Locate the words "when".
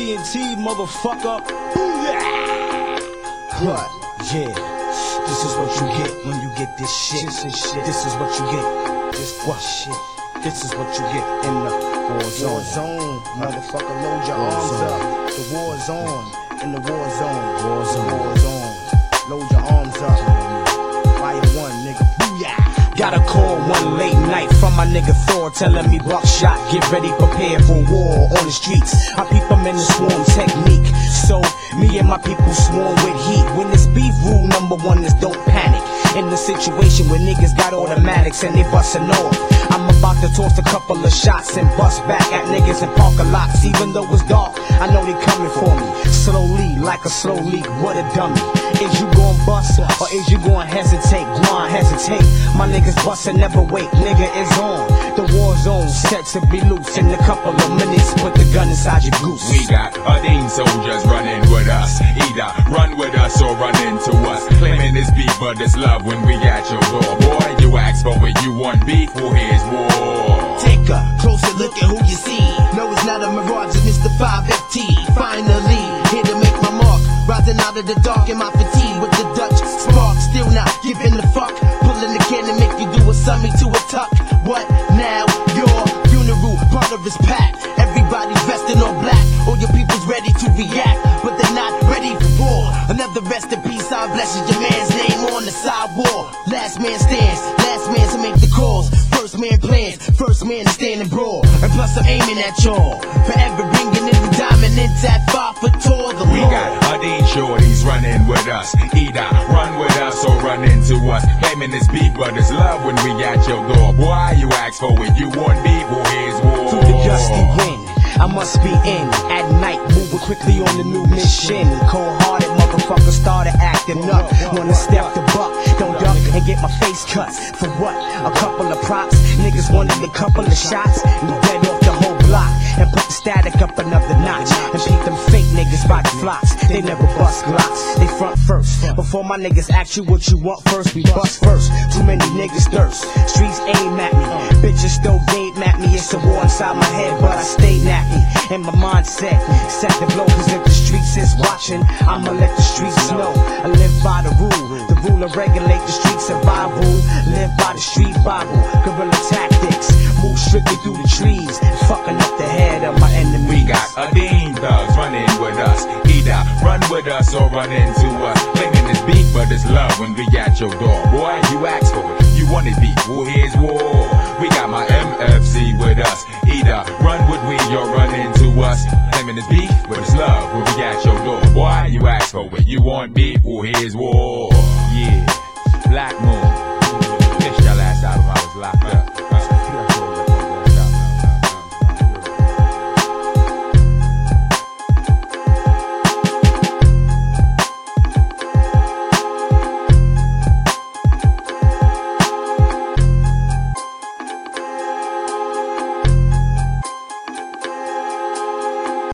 6.24-6.40, 33.56-33.70, 66.06-66.24, 112.84-112.96, 170.00-170.12, 180.50-180.66